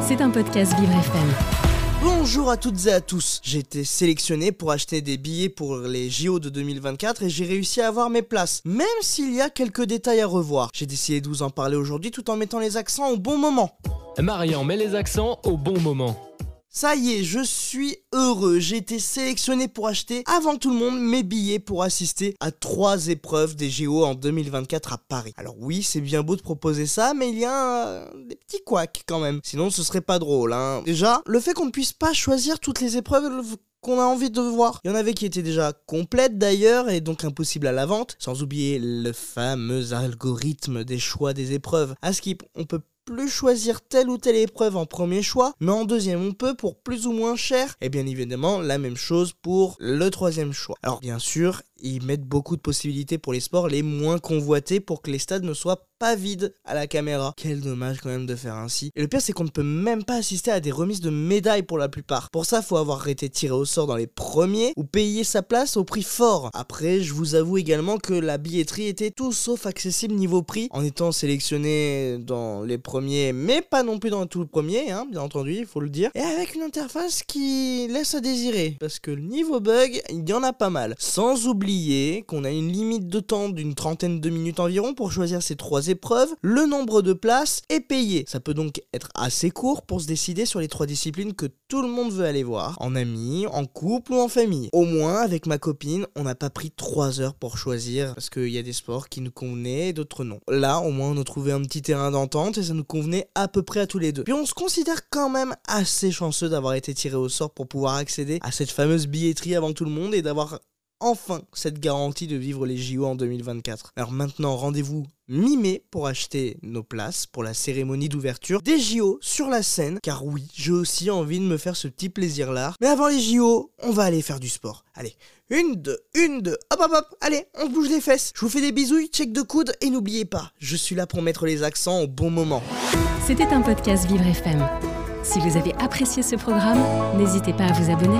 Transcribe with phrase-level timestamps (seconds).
[0.00, 1.28] C'est un podcast Vivre FM.
[2.02, 3.40] Bonjour à toutes et à tous.
[3.42, 7.82] J'ai été sélectionné pour acheter des billets pour les JO de 2024 et j'ai réussi
[7.82, 10.70] à avoir mes places, même s'il y a quelques détails à revoir.
[10.72, 13.76] J'ai décidé de vous en parler aujourd'hui tout en mettant les accents au bon moment.
[14.18, 16.27] Marian met les accents au bon moment.
[16.70, 18.58] Ça y est, je suis heureux.
[18.58, 23.08] J'ai été sélectionné pour acheter avant tout le monde mes billets pour assister à trois
[23.08, 25.32] épreuves des JO en 2024 à Paris.
[25.38, 28.62] Alors oui, c'est bien beau de proposer ça, mais il y a euh, des petits
[28.64, 29.40] couacs quand même.
[29.42, 30.52] Sinon, ce serait pas drôle.
[30.52, 30.82] Hein.
[30.84, 34.40] Déjà, le fait qu'on ne puisse pas choisir toutes les épreuves qu'on a envie de
[34.40, 34.80] voir.
[34.84, 38.16] Il y en avait qui étaient déjà complètes d'ailleurs et donc impossibles à la vente,
[38.18, 41.94] sans oublier le fameux algorithme des choix des épreuves.
[42.02, 45.86] À Skip, on peut plus choisir telle ou telle épreuve en premier choix, mais en
[45.86, 49.76] deuxième on peut pour plus ou moins cher, et bien évidemment la même chose pour
[49.80, 50.76] le troisième choix.
[50.82, 55.02] Alors bien sûr, ils mettent beaucoup de possibilités pour les sports les moins convoités pour
[55.02, 57.34] que les stades ne soient pas vides à la caméra.
[57.36, 58.92] Quel dommage quand même de faire ainsi.
[58.94, 61.62] Et le pire c'est qu'on ne peut même pas assister à des remises de médailles
[61.62, 62.30] pour la plupart.
[62.30, 65.76] Pour ça, faut avoir été tiré au sort dans les premiers ou payer sa place
[65.76, 66.50] au prix fort.
[66.54, 70.84] Après, je vous avoue également que la billetterie était tout sauf accessible niveau prix en
[70.84, 75.22] étant sélectionné dans les premiers, mais pas non plus dans tout le premier, hein, bien
[75.22, 76.10] entendu, il faut le dire.
[76.14, 80.42] Et avec une interface qui laisse à désirer parce que niveau bug, il y en
[80.42, 80.94] a pas mal.
[80.98, 81.67] Sans oublier
[82.26, 85.88] qu'on a une limite de temps d'une trentaine de minutes environ pour choisir ces trois
[85.88, 88.24] épreuves, le nombre de places est payé.
[88.26, 91.82] Ça peut donc être assez court pour se décider sur les trois disciplines que tout
[91.82, 94.70] le monde veut aller voir, en ami, en couple ou en famille.
[94.72, 98.48] Au moins, avec ma copine, on n'a pas pris trois heures pour choisir parce qu'il
[98.48, 100.40] y a des sports qui nous convenaient et d'autres non.
[100.48, 103.46] Là, au moins, on a trouvé un petit terrain d'entente et ça nous convenait à
[103.46, 104.24] peu près à tous les deux.
[104.24, 107.96] Puis on se considère quand même assez chanceux d'avoir été tiré au sort pour pouvoir
[107.96, 110.60] accéder à cette fameuse billetterie avant tout le monde et d'avoir
[111.00, 113.92] enfin cette garantie de vivre les JO en 2024.
[113.96, 119.48] Alors maintenant, rendez-vous mi-mai pour acheter nos places pour la cérémonie d'ouverture des JO sur
[119.48, 122.74] la scène, car oui, j'ai aussi envie de me faire ce petit plaisir-là.
[122.80, 124.84] Mais avant les JO, on va aller faire du sport.
[124.94, 125.14] Allez,
[125.50, 128.32] une, deux, une, deux, hop hop hop, allez, on bouge les fesses.
[128.34, 131.22] Je vous fais des bisous, check de coude, et n'oubliez pas, je suis là pour
[131.22, 132.62] mettre les accents au bon moment.
[133.26, 134.66] C'était un podcast Vivre FM.
[135.22, 136.80] Si vous avez apprécié ce programme,
[137.18, 138.18] n'hésitez pas à vous abonner.